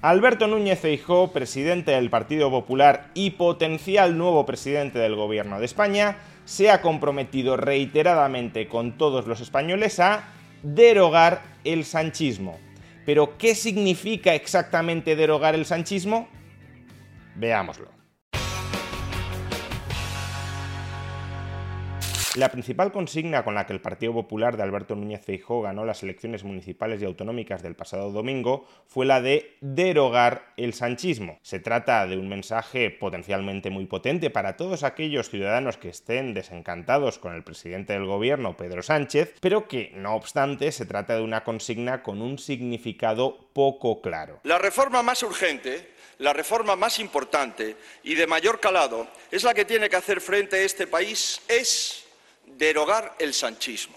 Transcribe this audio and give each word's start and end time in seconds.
Alberto 0.00 0.46
Núñez 0.46 0.78
Feijóo, 0.78 1.32
presidente 1.32 1.90
del 1.90 2.08
Partido 2.08 2.52
Popular 2.52 3.10
y 3.14 3.30
potencial 3.30 4.16
nuevo 4.16 4.46
presidente 4.46 5.00
del 5.00 5.16
Gobierno 5.16 5.58
de 5.58 5.64
España, 5.64 6.18
se 6.44 6.70
ha 6.70 6.82
comprometido 6.82 7.56
reiteradamente 7.56 8.68
con 8.68 8.96
todos 8.96 9.26
los 9.26 9.40
españoles 9.40 9.98
a 9.98 10.28
derogar 10.62 11.42
el 11.64 11.84
sanchismo. 11.84 12.60
Pero, 13.06 13.36
¿qué 13.38 13.56
significa 13.56 14.34
exactamente 14.34 15.16
derogar 15.16 15.56
el 15.56 15.66
sanchismo? 15.66 16.28
Veámoslo. 17.34 17.97
La 22.36 22.50
principal 22.50 22.92
consigna 22.92 23.42
con 23.42 23.54
la 23.54 23.66
que 23.66 23.72
el 23.72 23.80
Partido 23.80 24.12
Popular 24.12 24.56
de 24.56 24.62
Alberto 24.62 24.94
Núñez 24.94 25.24
Feijóo 25.24 25.62
ganó 25.62 25.86
las 25.86 26.02
elecciones 26.02 26.44
municipales 26.44 27.00
y 27.00 27.06
autonómicas 27.06 27.62
del 27.62 27.74
pasado 27.74 28.12
domingo 28.12 28.66
fue 28.86 29.06
la 29.06 29.22
de 29.22 29.56
derogar 29.60 30.52
el 30.58 30.74
sanchismo. 30.74 31.38
Se 31.42 31.58
trata 31.58 32.06
de 32.06 32.18
un 32.18 32.28
mensaje 32.28 32.90
potencialmente 32.90 33.70
muy 33.70 33.86
potente 33.86 34.28
para 34.28 34.56
todos 34.56 34.82
aquellos 34.84 35.30
ciudadanos 35.30 35.78
que 35.78 35.88
estén 35.88 36.34
desencantados 36.34 37.18
con 37.18 37.34
el 37.34 37.42
presidente 37.42 37.94
del 37.94 38.04
gobierno, 38.04 38.56
Pedro 38.56 38.82
Sánchez, 38.82 39.34
pero 39.40 39.66
que, 39.66 39.92
no 39.94 40.14
obstante, 40.14 40.70
se 40.70 40.86
trata 40.86 41.16
de 41.16 41.22
una 41.22 41.44
consigna 41.44 42.02
con 42.02 42.20
un 42.20 42.38
significado 42.38 43.48
poco 43.54 44.02
claro. 44.02 44.40
La 44.44 44.58
reforma 44.58 45.02
más 45.02 45.22
urgente, 45.22 45.92
la 46.18 46.34
reforma 46.34 46.76
más 46.76 46.98
importante 46.98 47.76
y 48.04 48.14
de 48.14 48.26
mayor 48.26 48.60
calado 48.60 49.08
es 49.30 49.44
la 49.44 49.54
que 49.54 49.64
tiene 49.64 49.88
que 49.88 49.96
hacer 49.96 50.20
frente 50.20 50.56
a 50.56 50.62
este 50.62 50.86
país, 50.86 51.40
es 51.48 52.04
derogar 52.56 53.14
el 53.18 53.34
sanchismo. 53.34 53.96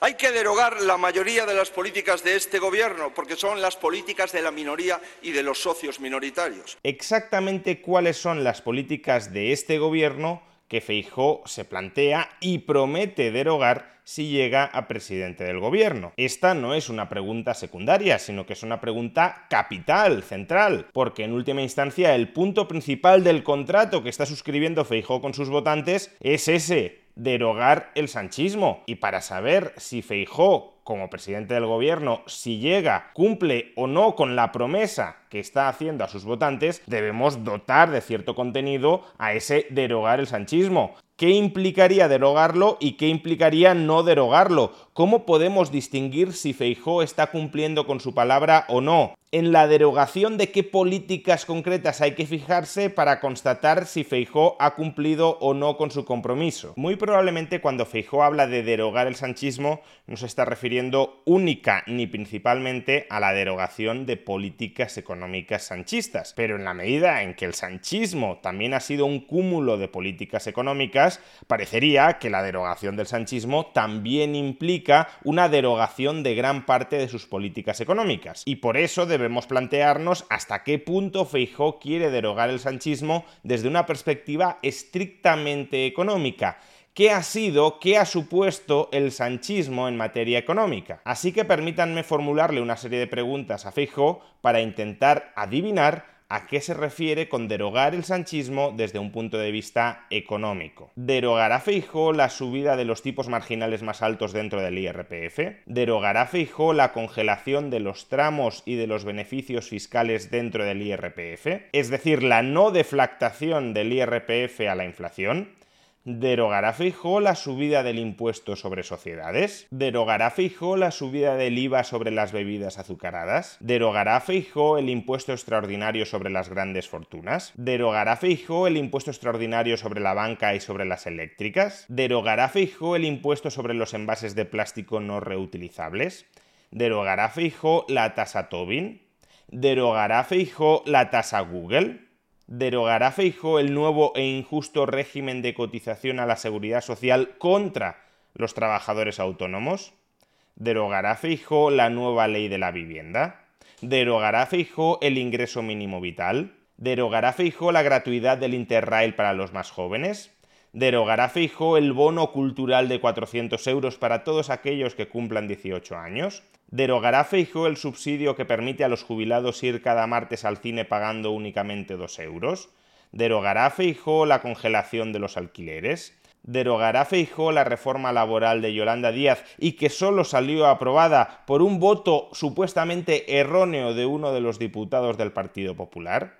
Hay 0.00 0.14
que 0.14 0.30
derogar 0.30 0.80
la 0.82 0.96
mayoría 0.96 1.44
de 1.44 1.54
las 1.54 1.70
políticas 1.70 2.22
de 2.22 2.36
este 2.36 2.60
gobierno 2.60 3.12
porque 3.14 3.34
son 3.34 3.60
las 3.60 3.76
políticas 3.76 4.30
de 4.30 4.42
la 4.42 4.52
minoría 4.52 5.00
y 5.22 5.32
de 5.32 5.42
los 5.42 5.60
socios 5.60 5.98
minoritarios. 5.98 6.78
Exactamente 6.84 7.80
cuáles 7.80 8.16
son 8.16 8.44
las 8.44 8.62
políticas 8.62 9.32
de 9.32 9.52
este 9.52 9.78
gobierno 9.78 10.42
que 10.68 10.80
Feijó 10.80 11.42
se 11.46 11.64
plantea 11.64 12.30
y 12.40 12.58
promete 12.58 13.32
derogar 13.32 13.98
si 14.04 14.28
llega 14.28 14.64
a 14.64 14.88
presidente 14.88 15.44
del 15.44 15.58
gobierno. 15.58 16.14
Esta 16.16 16.54
no 16.54 16.74
es 16.74 16.88
una 16.88 17.10
pregunta 17.10 17.52
secundaria, 17.52 18.18
sino 18.18 18.46
que 18.46 18.54
es 18.54 18.62
una 18.62 18.80
pregunta 18.80 19.46
capital, 19.50 20.22
central, 20.22 20.86
porque 20.94 21.24
en 21.24 21.32
última 21.32 21.60
instancia 21.60 22.14
el 22.14 22.32
punto 22.32 22.68
principal 22.68 23.22
del 23.22 23.42
contrato 23.42 24.02
que 24.02 24.08
está 24.08 24.24
suscribiendo 24.24 24.86
Feijó 24.86 25.20
con 25.20 25.34
sus 25.34 25.50
votantes 25.50 26.14
es 26.20 26.48
ese, 26.48 27.00
derogar 27.18 27.90
el 27.94 28.08
sanchismo. 28.08 28.82
Y 28.86 28.94
para 28.96 29.20
saber 29.20 29.74
si 29.76 30.00
Feijó 30.00 30.78
como 30.84 31.10
presidente 31.10 31.52
del 31.52 31.66
gobierno, 31.66 32.22
si 32.26 32.60
llega, 32.60 33.10
cumple 33.12 33.72
o 33.76 33.86
no 33.86 34.14
con 34.14 34.36
la 34.36 34.52
promesa 34.52 35.18
que 35.28 35.40
está 35.40 35.68
haciendo 35.68 36.04
a 36.04 36.08
sus 36.08 36.24
votantes, 36.24 36.82
debemos 36.86 37.44
dotar 37.44 37.90
de 37.90 38.00
cierto 38.00 38.34
contenido 38.34 39.02
a 39.18 39.32
ese 39.32 39.66
derogar 39.70 40.20
el 40.20 40.26
sanchismo. 40.26 40.94
¿Qué 41.18 41.30
implicaría 41.30 42.06
derogarlo 42.06 42.76
y 42.78 42.92
qué 42.92 43.08
implicaría 43.08 43.74
no 43.74 44.04
derogarlo? 44.04 44.72
¿Cómo 44.92 45.26
podemos 45.26 45.72
distinguir 45.72 46.32
si 46.32 46.52
Feijó 46.52 47.02
está 47.02 47.32
cumpliendo 47.32 47.88
con 47.88 47.98
su 47.98 48.14
palabra 48.14 48.66
o 48.68 48.80
no? 48.80 49.14
En 49.32 49.52
la 49.52 49.66
derogación 49.66 50.38
de 50.38 50.52
qué 50.52 50.62
políticas 50.62 51.44
concretas 51.44 52.00
hay 52.00 52.12
que 52.14 52.24
fijarse 52.24 52.88
para 52.88 53.18
constatar 53.18 53.86
si 53.86 54.04
Feijó 54.04 54.56
ha 54.60 54.76
cumplido 54.76 55.38
o 55.40 55.54
no 55.54 55.76
con 55.76 55.90
su 55.90 56.04
compromiso. 56.04 56.72
Muy 56.76 56.94
probablemente 56.94 57.60
cuando 57.60 57.84
Feijó 57.84 58.22
habla 58.22 58.46
de 58.46 58.62
derogar 58.62 59.08
el 59.08 59.16
sanchismo 59.16 59.80
no 60.06 60.16
se 60.16 60.26
está 60.26 60.44
refiriendo 60.44 61.20
única 61.26 61.82
ni 61.88 62.06
principalmente 62.06 63.06
a 63.10 63.18
la 63.18 63.32
derogación 63.32 64.06
de 64.06 64.16
políticas 64.16 64.96
económicas 64.96 65.17
sanchistas, 65.58 66.32
pero 66.34 66.56
en 66.56 66.64
la 66.64 66.74
medida 66.74 67.22
en 67.22 67.34
que 67.34 67.44
el 67.44 67.54
sanchismo 67.54 68.38
también 68.42 68.74
ha 68.74 68.80
sido 68.80 69.06
un 69.06 69.20
cúmulo 69.20 69.76
de 69.76 69.88
políticas 69.88 70.46
económicas, 70.46 71.20
parecería 71.46 72.18
que 72.18 72.30
la 72.30 72.42
derogación 72.42 72.96
del 72.96 73.06
sanchismo 73.06 73.66
también 73.66 74.34
implica 74.34 75.08
una 75.24 75.48
derogación 75.48 76.22
de 76.22 76.34
gran 76.34 76.66
parte 76.66 76.96
de 76.96 77.08
sus 77.08 77.26
políticas 77.26 77.80
económicas. 77.80 78.42
Y 78.44 78.56
por 78.56 78.76
eso 78.76 79.06
debemos 79.06 79.46
plantearnos 79.46 80.26
hasta 80.28 80.62
qué 80.64 80.78
punto 80.78 81.24
Feijó 81.24 81.78
quiere 81.78 82.10
derogar 82.10 82.50
el 82.50 82.60
sanchismo 82.60 83.24
desde 83.42 83.68
una 83.68 83.86
perspectiva 83.86 84.58
estrictamente 84.62 85.86
económica 85.86 86.58
qué 86.98 87.12
ha 87.12 87.22
sido, 87.22 87.78
qué 87.78 87.96
ha 87.96 88.04
supuesto 88.04 88.88
el 88.90 89.12
sanchismo 89.12 89.86
en 89.86 89.96
materia 89.96 90.36
económica. 90.36 91.00
Así 91.04 91.30
que 91.30 91.44
permítanme 91.44 92.02
formularle 92.02 92.60
una 92.60 92.76
serie 92.76 92.98
de 92.98 93.06
preguntas 93.06 93.66
a 93.66 93.70
Feijó 93.70 94.20
para 94.40 94.62
intentar 94.62 95.32
adivinar 95.36 96.06
a 96.28 96.48
qué 96.48 96.60
se 96.60 96.74
refiere 96.74 97.28
con 97.28 97.46
derogar 97.46 97.94
el 97.94 98.02
sanchismo 98.02 98.74
desde 98.76 98.98
un 98.98 99.12
punto 99.12 99.38
de 99.38 99.52
vista 99.52 100.06
económico. 100.10 100.90
¿Derogará 100.96 101.60
Feijó 101.60 102.12
la 102.12 102.30
subida 102.30 102.76
de 102.76 102.84
los 102.84 103.00
tipos 103.00 103.28
marginales 103.28 103.84
más 103.84 104.02
altos 104.02 104.32
dentro 104.32 104.60
del 104.60 104.78
IRPF? 104.78 105.66
¿Derogará 105.66 106.26
Feijó 106.26 106.72
la 106.72 106.92
congelación 106.92 107.70
de 107.70 107.78
los 107.78 108.08
tramos 108.08 108.64
y 108.66 108.74
de 108.74 108.88
los 108.88 109.04
beneficios 109.04 109.68
fiscales 109.68 110.32
dentro 110.32 110.64
del 110.64 110.82
IRPF? 110.82 111.68
Es 111.70 111.90
decir, 111.90 112.24
la 112.24 112.42
no 112.42 112.72
deflactación 112.72 113.72
del 113.72 113.92
IRPF 113.92 114.62
a 114.68 114.74
la 114.74 114.84
inflación. 114.84 115.56
¿Derogará 116.10 116.72
Feijó 116.72 117.20
la 117.20 117.34
subida 117.34 117.82
del 117.82 117.98
impuesto 117.98 118.56
sobre 118.56 118.82
sociedades? 118.82 119.66
¿Derogará 119.70 120.30
Feijó 120.30 120.78
la 120.78 120.90
subida 120.90 121.36
del 121.36 121.58
IVA 121.58 121.84
sobre 121.84 122.10
las 122.10 122.32
bebidas 122.32 122.78
azucaradas? 122.78 123.58
¿Derogará 123.60 124.18
Feijó 124.22 124.78
el 124.78 124.88
impuesto 124.88 125.32
extraordinario 125.34 126.06
sobre 126.06 126.30
las 126.30 126.48
grandes 126.48 126.88
fortunas? 126.88 127.52
¿Derogará 127.56 128.16
Feijó 128.16 128.66
el 128.66 128.78
impuesto 128.78 129.10
extraordinario 129.10 129.76
sobre 129.76 130.00
la 130.00 130.14
banca 130.14 130.54
y 130.54 130.60
sobre 130.60 130.86
las 130.86 131.06
eléctricas? 131.06 131.84
¿Derogará 131.88 132.48
Feijó 132.48 132.96
el 132.96 133.04
impuesto 133.04 133.50
sobre 133.50 133.74
los 133.74 133.92
envases 133.92 134.34
de 134.34 134.46
plástico 134.46 135.00
no 135.00 135.20
reutilizables? 135.20 136.24
¿Derogará 136.70 137.28
Feijó 137.28 137.84
la 137.86 138.14
tasa 138.14 138.48
Tobin? 138.48 139.02
¿Derogará 139.48 140.24
Feijó 140.24 140.82
la 140.86 141.10
tasa 141.10 141.40
Google? 141.40 142.07
¿Derogará 142.48 143.12
Feijó 143.12 143.58
el 143.58 143.74
nuevo 143.74 144.12
e 144.16 144.24
injusto 144.24 144.86
régimen 144.86 145.42
de 145.42 145.52
cotización 145.52 146.18
a 146.18 146.24
la 146.24 146.36
seguridad 146.36 146.80
social 146.80 147.36
contra 147.36 148.06
los 148.32 148.54
trabajadores 148.54 149.20
autónomos? 149.20 149.92
¿Derogará 150.56 151.14
Feijó 151.16 151.70
la 151.70 151.90
nueva 151.90 152.26
ley 152.26 152.48
de 152.48 152.56
la 152.56 152.70
vivienda? 152.70 153.44
¿Derogará 153.82 154.46
Feijó 154.46 154.98
el 155.02 155.18
ingreso 155.18 155.62
mínimo 155.62 156.00
vital? 156.00 156.54
¿Derogará 156.78 157.34
Feijó 157.34 157.70
la 157.70 157.82
gratuidad 157.82 158.38
del 158.38 158.54
Interrail 158.54 159.14
para 159.14 159.34
los 159.34 159.52
más 159.52 159.70
jóvenes? 159.70 160.34
¿Derogará 160.72 161.30
Feijó 161.30 161.78
el 161.78 161.94
bono 161.94 162.30
cultural 162.30 162.88
de 162.88 163.00
400 163.00 163.66
euros 163.68 163.96
para 163.96 164.22
todos 164.22 164.50
aquellos 164.50 164.94
que 164.94 165.08
cumplan 165.08 165.48
18 165.48 165.96
años? 165.96 166.42
¿Derogará 166.70 167.24
Feijó 167.24 167.66
el 167.66 167.78
subsidio 167.78 168.36
que 168.36 168.44
permite 168.44 168.84
a 168.84 168.88
los 168.88 169.02
jubilados 169.02 169.62
ir 169.62 169.80
cada 169.80 170.06
martes 170.06 170.44
al 170.44 170.58
cine 170.58 170.84
pagando 170.84 171.30
únicamente 171.30 171.96
2 171.96 172.18
euros? 172.18 172.68
¿Derogará 173.12 173.70
Feijó 173.70 174.26
la 174.26 174.42
congelación 174.42 175.14
de 175.14 175.18
los 175.18 175.38
alquileres? 175.38 176.14
¿Derogará 176.42 177.06
Feijó 177.06 177.50
la 177.50 177.64
reforma 177.64 178.12
laboral 178.12 178.60
de 178.60 178.74
Yolanda 178.74 179.10
Díaz 179.10 179.42
y 179.56 179.72
que 179.72 179.88
solo 179.88 180.24
salió 180.24 180.66
aprobada 180.66 181.44
por 181.46 181.62
un 181.62 181.80
voto 181.80 182.28
supuestamente 182.32 183.38
erróneo 183.38 183.94
de 183.94 184.04
uno 184.04 184.34
de 184.34 184.42
los 184.42 184.58
diputados 184.58 185.16
del 185.16 185.32
Partido 185.32 185.74
Popular? 185.74 186.36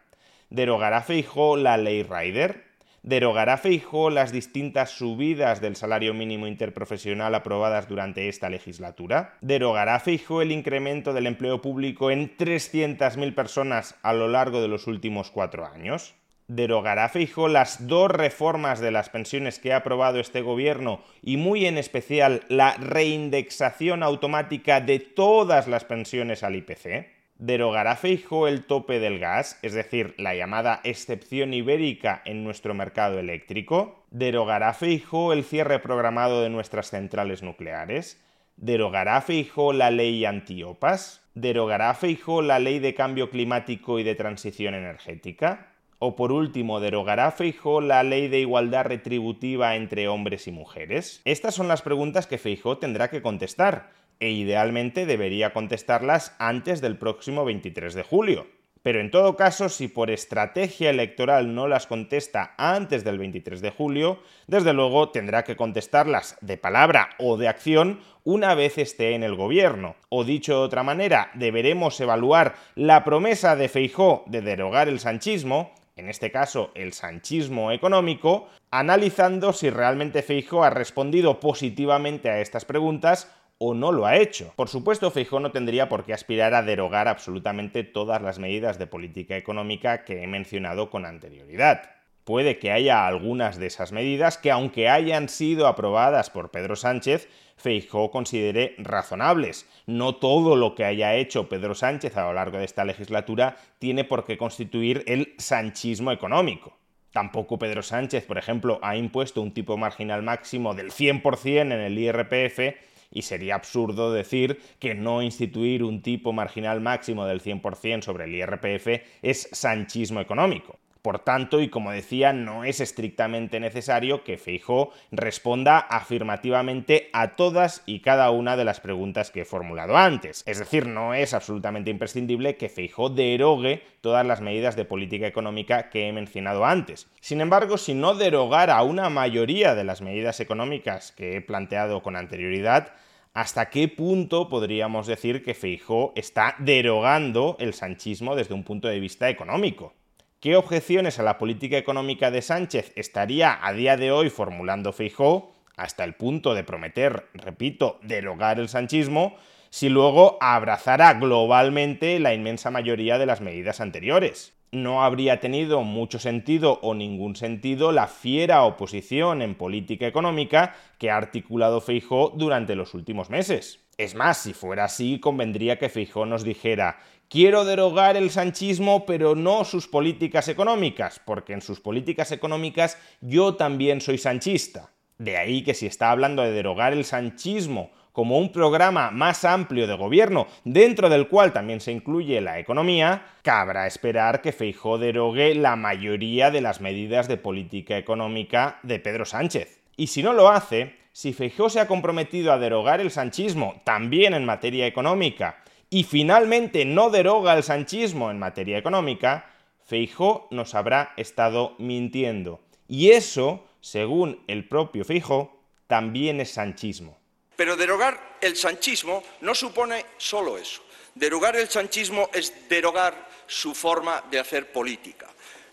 ¿Derogará 0.50 1.00
Feijó 1.00 1.56
la 1.56 1.78
ley 1.78 2.02
Rider? 2.02 2.67
¿Derogará 3.02 3.56
Feijó 3.56 4.10
las 4.10 4.32
distintas 4.32 4.90
subidas 4.90 5.60
del 5.60 5.76
salario 5.76 6.14
mínimo 6.14 6.46
interprofesional 6.46 7.34
aprobadas 7.34 7.88
durante 7.88 8.28
esta 8.28 8.50
legislatura? 8.50 9.36
¿Derogará 9.40 10.00
Feijó 10.00 10.42
el 10.42 10.52
incremento 10.52 11.12
del 11.12 11.26
empleo 11.26 11.62
público 11.62 12.10
en 12.10 12.36
300.000 12.36 13.34
personas 13.34 13.94
a 14.02 14.12
lo 14.12 14.28
largo 14.28 14.60
de 14.60 14.68
los 14.68 14.86
últimos 14.86 15.30
cuatro 15.30 15.66
años? 15.66 16.14
derogará 16.48 17.10
Feijóo 17.10 17.46
las 17.46 17.86
dos 17.86 18.10
reformas 18.10 18.80
de 18.80 18.90
las 18.90 19.10
pensiones 19.10 19.58
que 19.58 19.72
ha 19.72 19.76
aprobado 19.76 20.18
este 20.18 20.40
gobierno 20.40 21.02
y 21.22 21.36
muy 21.36 21.66
en 21.66 21.76
especial 21.76 22.42
la 22.48 22.74
reindexación 22.74 24.02
automática 24.02 24.80
de 24.80 24.98
todas 24.98 25.68
las 25.68 25.84
pensiones 25.84 26.42
al 26.42 26.56
IPC? 26.56 27.17
¿Derogará 27.38 27.94
Feijóo 27.94 28.48
el 28.48 28.64
tope 28.64 28.98
del 28.98 29.20
gas, 29.20 29.60
es 29.62 29.72
decir, 29.72 30.12
la 30.18 30.34
llamada 30.34 30.80
excepción 30.82 31.54
ibérica 31.54 32.20
en 32.24 32.42
nuestro 32.42 32.74
mercado 32.74 33.20
eléctrico? 33.20 34.04
¿Derogará 34.10 34.74
Feijóo 34.74 35.32
el 35.32 35.44
cierre 35.44 35.78
programado 35.78 36.42
de 36.42 36.50
nuestras 36.50 36.90
centrales 36.90 37.44
nucleares? 37.44 38.20
¿Derogará 38.56 39.20
Feijóo 39.20 39.72
la 39.72 39.92
ley 39.92 40.24
antiopas? 40.24 41.22
¿Derogará 41.34 41.94
Feijóo 41.94 42.42
la 42.42 42.58
ley 42.58 42.80
de 42.80 42.94
cambio 42.94 43.30
climático 43.30 44.00
y 44.00 44.02
de 44.02 44.16
transición 44.16 44.74
energética? 44.74 45.68
O 46.00 46.16
por 46.16 46.32
último, 46.32 46.78
¿derogará 46.80 47.30
Feijó 47.32 47.80
la 47.80 48.04
ley 48.04 48.28
de 48.28 48.38
igualdad 48.38 48.86
retributiva 48.86 49.74
entre 49.74 50.06
hombres 50.06 50.46
y 50.46 50.52
mujeres? 50.52 51.20
Estas 51.24 51.56
son 51.56 51.66
las 51.66 51.82
preguntas 51.82 52.28
que 52.28 52.38
Feijó 52.38 52.78
tendrá 52.78 53.10
que 53.10 53.20
contestar, 53.20 53.90
e 54.20 54.30
idealmente 54.30 55.06
debería 55.06 55.52
contestarlas 55.52 56.34
antes 56.38 56.80
del 56.80 56.98
próximo 56.98 57.44
23 57.44 57.94
de 57.94 58.02
julio. 58.02 58.46
Pero 58.82 59.00
en 59.00 59.10
todo 59.10 59.36
caso, 59.36 59.68
si 59.68 59.88
por 59.88 60.10
estrategia 60.10 60.90
electoral 60.90 61.54
no 61.54 61.68
las 61.68 61.86
contesta 61.86 62.54
antes 62.56 63.04
del 63.04 63.18
23 63.18 63.60
de 63.60 63.70
julio, 63.70 64.20
desde 64.46 64.72
luego 64.72 65.10
tendrá 65.10 65.44
que 65.44 65.56
contestarlas 65.56 66.38
de 66.40 66.56
palabra 66.56 67.10
o 67.18 67.36
de 67.36 67.48
acción 67.48 68.00
una 68.24 68.54
vez 68.54 68.78
esté 68.78 69.14
en 69.14 69.24
el 69.24 69.34
gobierno. 69.34 69.96
O 70.08 70.24
dicho 70.24 70.52
de 70.54 70.60
otra 70.60 70.82
manera, 70.84 71.30
deberemos 71.34 72.00
evaluar 72.00 72.54
la 72.76 73.04
promesa 73.04 73.56
de 73.56 73.68
Feijó 73.68 74.24
de 74.26 74.42
derogar 74.42 74.88
el 74.88 75.00
sanchismo 75.00 75.72
en 75.98 76.08
este 76.08 76.30
caso 76.30 76.70
el 76.74 76.92
sanchismo 76.92 77.72
económico, 77.72 78.48
analizando 78.70 79.52
si 79.52 79.68
realmente 79.68 80.22
Feijóo 80.22 80.62
ha 80.62 80.70
respondido 80.70 81.40
positivamente 81.40 82.30
a 82.30 82.40
estas 82.40 82.64
preguntas 82.64 83.34
o 83.58 83.74
no 83.74 83.92
lo 83.92 84.06
ha 84.06 84.16
hecho. 84.16 84.52
Por 84.56 84.68
supuesto, 84.68 85.10
Feijóo 85.10 85.40
no 85.40 85.52
tendría 85.52 85.88
por 85.88 86.04
qué 86.04 86.14
aspirar 86.14 86.54
a 86.54 86.62
derogar 86.62 87.08
absolutamente 87.08 87.84
todas 87.84 88.22
las 88.22 88.38
medidas 88.38 88.78
de 88.78 88.86
política 88.86 89.36
económica 89.36 90.04
que 90.04 90.22
he 90.22 90.26
mencionado 90.26 90.90
con 90.90 91.04
anterioridad 91.04 91.98
puede 92.28 92.58
que 92.58 92.70
haya 92.70 93.06
algunas 93.06 93.56
de 93.56 93.68
esas 93.68 93.90
medidas 93.90 94.36
que, 94.36 94.50
aunque 94.50 94.90
hayan 94.90 95.30
sido 95.30 95.66
aprobadas 95.66 96.28
por 96.28 96.50
Pedro 96.50 96.76
Sánchez, 96.76 97.26
Feijóo 97.56 98.10
considere 98.10 98.74
razonables. 98.76 99.66
No 99.86 100.16
todo 100.16 100.54
lo 100.54 100.74
que 100.74 100.84
haya 100.84 101.14
hecho 101.14 101.48
Pedro 101.48 101.74
Sánchez 101.74 102.18
a 102.18 102.24
lo 102.24 102.34
largo 102.34 102.58
de 102.58 102.66
esta 102.66 102.84
legislatura 102.84 103.56
tiene 103.78 104.04
por 104.04 104.26
qué 104.26 104.36
constituir 104.36 105.04
el 105.06 105.32
sanchismo 105.38 106.12
económico. 106.12 106.76
Tampoco 107.12 107.58
Pedro 107.58 107.82
Sánchez, 107.82 108.26
por 108.26 108.36
ejemplo, 108.36 108.78
ha 108.82 108.94
impuesto 108.94 109.40
un 109.40 109.54
tipo 109.54 109.78
marginal 109.78 110.22
máximo 110.22 110.74
del 110.74 110.92
100% 110.92 111.62
en 111.62 111.72
el 111.72 111.98
IRPF 111.98 112.76
y 113.10 113.22
sería 113.22 113.54
absurdo 113.54 114.12
decir 114.12 114.60
que 114.78 114.94
no 114.94 115.22
instituir 115.22 115.82
un 115.82 116.02
tipo 116.02 116.32
marginal 116.32 116.80
máximo 116.80 117.26
del 117.26 117.40
100% 117.40 118.02
sobre 118.02 118.24
el 118.24 118.34
IRPF 118.34 119.02
es 119.22 119.48
sanchismo 119.52 120.20
económico. 120.20 120.78
Por 121.08 121.20
tanto, 121.20 121.62
y 121.62 121.70
como 121.70 121.90
decía, 121.90 122.34
no 122.34 122.64
es 122.64 122.80
estrictamente 122.80 123.60
necesario 123.60 124.24
que 124.24 124.36
Feijó 124.36 124.92
responda 125.10 125.78
afirmativamente 125.78 127.08
a 127.14 127.34
todas 127.34 127.82
y 127.86 128.00
cada 128.00 128.30
una 128.30 128.58
de 128.58 128.66
las 128.66 128.80
preguntas 128.80 129.30
que 129.30 129.40
he 129.40 129.44
formulado 129.46 129.96
antes. 129.96 130.42
Es 130.46 130.58
decir, 130.58 130.86
no 130.86 131.14
es 131.14 131.32
absolutamente 131.32 131.90
imprescindible 131.90 132.58
que 132.58 132.68
Feijó 132.68 133.08
derogue 133.08 133.82
todas 134.02 134.26
las 134.26 134.42
medidas 134.42 134.76
de 134.76 134.84
política 134.84 135.26
económica 135.26 135.88
que 135.88 136.08
he 136.08 136.12
mencionado 136.12 136.66
antes. 136.66 137.08
Sin 137.22 137.40
embargo, 137.40 137.78
si 137.78 137.94
no 137.94 138.14
derogara 138.14 138.82
una 138.82 139.08
mayoría 139.08 139.74
de 139.74 139.84
las 139.84 140.02
medidas 140.02 140.40
económicas 140.40 141.12
que 141.12 141.38
he 141.38 141.40
planteado 141.40 142.02
con 142.02 142.16
anterioridad, 142.16 142.92
¿hasta 143.32 143.70
qué 143.70 143.88
punto 143.88 144.50
podríamos 144.50 145.06
decir 145.06 145.42
que 145.42 145.54
Feijó 145.54 146.12
está 146.16 146.54
derogando 146.58 147.56
el 147.60 147.72
sanchismo 147.72 148.36
desde 148.36 148.52
un 148.52 148.62
punto 148.62 148.88
de 148.88 149.00
vista 149.00 149.30
económico? 149.30 149.94
¿Qué 150.40 150.54
objeciones 150.54 151.18
a 151.18 151.24
la 151.24 151.36
política 151.36 151.78
económica 151.78 152.30
de 152.30 152.42
Sánchez 152.42 152.92
estaría 152.94 153.58
a 153.60 153.72
día 153.72 153.96
de 153.96 154.12
hoy 154.12 154.30
formulando 154.30 154.92
Feijó, 154.92 155.52
hasta 155.76 156.04
el 156.04 156.14
punto 156.14 156.54
de 156.54 156.62
prometer, 156.62 157.26
repito, 157.34 157.98
derogar 158.02 158.60
el 158.60 158.68
sanchismo, 158.68 159.34
si 159.70 159.88
luego 159.88 160.38
abrazara 160.40 161.14
globalmente 161.14 162.20
la 162.20 162.34
inmensa 162.34 162.70
mayoría 162.70 163.18
de 163.18 163.26
las 163.26 163.40
medidas 163.40 163.80
anteriores? 163.80 164.54
No 164.70 165.02
habría 165.02 165.40
tenido 165.40 165.82
mucho 165.82 166.20
sentido 166.20 166.78
o 166.82 166.94
ningún 166.94 167.34
sentido 167.34 167.90
la 167.90 168.06
fiera 168.06 168.62
oposición 168.62 169.42
en 169.42 169.56
política 169.56 170.06
económica 170.06 170.76
que 170.98 171.10
ha 171.10 171.16
articulado 171.16 171.80
Feijó 171.80 172.32
durante 172.36 172.76
los 172.76 172.94
últimos 172.94 173.28
meses. 173.28 173.80
Es 173.96 174.14
más, 174.14 174.38
si 174.38 174.52
fuera 174.52 174.84
así, 174.84 175.18
convendría 175.18 175.78
que 175.78 175.88
Feijó 175.88 176.26
nos 176.26 176.44
dijera 176.44 176.98
Quiero 177.30 177.66
derogar 177.66 178.16
el 178.16 178.30
sanchismo, 178.30 179.04
pero 179.04 179.34
no 179.34 179.62
sus 179.64 179.86
políticas 179.86 180.48
económicas, 180.48 181.20
porque 181.22 181.52
en 181.52 181.60
sus 181.60 181.78
políticas 181.78 182.32
económicas 182.32 182.96
yo 183.20 183.54
también 183.54 184.00
soy 184.00 184.16
sanchista. 184.16 184.92
De 185.18 185.36
ahí 185.36 185.62
que 185.62 185.74
si 185.74 185.84
está 185.84 186.10
hablando 186.10 186.40
de 186.40 186.52
derogar 186.52 186.94
el 186.94 187.04
sanchismo 187.04 187.90
como 188.12 188.38
un 188.38 188.50
programa 188.50 189.10
más 189.10 189.44
amplio 189.44 189.86
de 189.86 189.94
gobierno, 189.94 190.46
dentro 190.64 191.10
del 191.10 191.28
cual 191.28 191.52
también 191.52 191.80
se 191.82 191.92
incluye 191.92 192.40
la 192.40 192.58
economía, 192.60 193.26
cabrá 193.42 193.86
esperar 193.86 194.40
que 194.40 194.52
Feijó 194.52 194.96
derogue 194.96 195.54
la 195.54 195.76
mayoría 195.76 196.50
de 196.50 196.62
las 196.62 196.80
medidas 196.80 197.28
de 197.28 197.36
política 197.36 197.98
económica 197.98 198.78
de 198.82 199.00
Pedro 199.00 199.26
Sánchez. 199.26 199.82
Y 199.98 200.06
si 200.06 200.22
no 200.22 200.32
lo 200.32 200.48
hace, 200.48 200.96
si 201.12 201.34
Feijó 201.34 201.68
se 201.68 201.80
ha 201.80 201.88
comprometido 201.88 202.54
a 202.54 202.58
derogar 202.58 203.02
el 203.02 203.10
sanchismo 203.10 203.82
también 203.84 204.32
en 204.32 204.46
materia 204.46 204.86
económica 204.86 205.58
y 205.90 206.04
finalmente 206.04 206.84
no 206.84 207.10
deroga 207.10 207.54
el 207.54 207.62
sanchismo 207.62 208.30
en 208.30 208.38
materia 208.38 208.78
económica, 208.78 209.54
Feijó 209.86 210.48
nos 210.50 210.74
habrá 210.74 211.14
estado 211.16 211.74
mintiendo. 211.78 212.60
Y 212.88 213.12
eso, 213.12 213.66
según 213.80 214.44
el 214.46 214.68
propio 214.68 215.04
Feijó, 215.04 215.62
también 215.86 216.40
es 216.40 216.50
sanchismo. 216.50 217.16
Pero 217.56 217.76
derogar 217.76 218.36
el 218.40 218.56
sanchismo 218.56 219.22
no 219.40 219.54
supone 219.54 220.04
solo 220.18 220.58
eso. 220.58 220.82
Derogar 221.14 221.56
el 221.56 221.68
sanchismo 221.68 222.28
es 222.34 222.68
derogar 222.68 223.28
su 223.46 223.74
forma 223.74 224.22
de 224.30 224.38
hacer 224.38 224.70
política. 224.70 225.26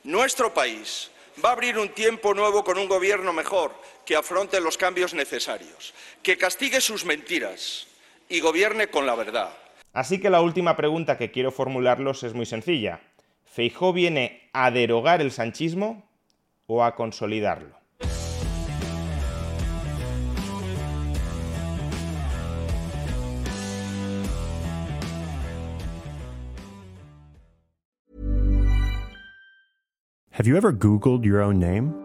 Nuestro 0.05 0.53
país 0.53 1.11
va 1.43 1.49
a 1.49 1.51
abrir 1.51 1.77
un 1.77 1.89
tiempo 1.89 2.33
nuevo 2.33 2.63
con 2.63 2.77
un 2.77 2.87
gobierno 2.87 3.33
mejor 3.33 3.75
que 4.05 4.15
afronte 4.15 4.61
los 4.61 4.77
cambios 4.77 5.13
necesarios, 5.13 5.93
que 6.23 6.37
castigue 6.37 6.79
sus 6.79 7.03
mentiras 7.03 7.87
y 8.29 8.39
gobierne 8.39 8.87
con 8.87 9.05
la 9.05 9.15
verdad 9.15 9.64
Así 9.95 10.19
que 10.19 10.29
la 10.29 10.41
última 10.41 10.75
pregunta 10.75 11.17
que 11.17 11.31
quiero 11.31 11.51
formularlos 11.51 12.23
es 12.23 12.33
muy 12.33 12.45
sencilla. 12.45 12.99
¿Feijó 13.45 13.93
viene 13.93 14.41
a 14.51 14.69
derogar 14.69 15.21
el 15.21 15.31
sanchismo 15.31 16.03
o 16.67 16.83
a 16.83 16.95
consolidarlo? 16.95 17.77
Have 30.31 30.45
you 30.45 30.57
ever 30.57 30.73
Googled 30.73 31.23
your 31.23 31.41
own 31.41 31.57
name? 31.57 32.04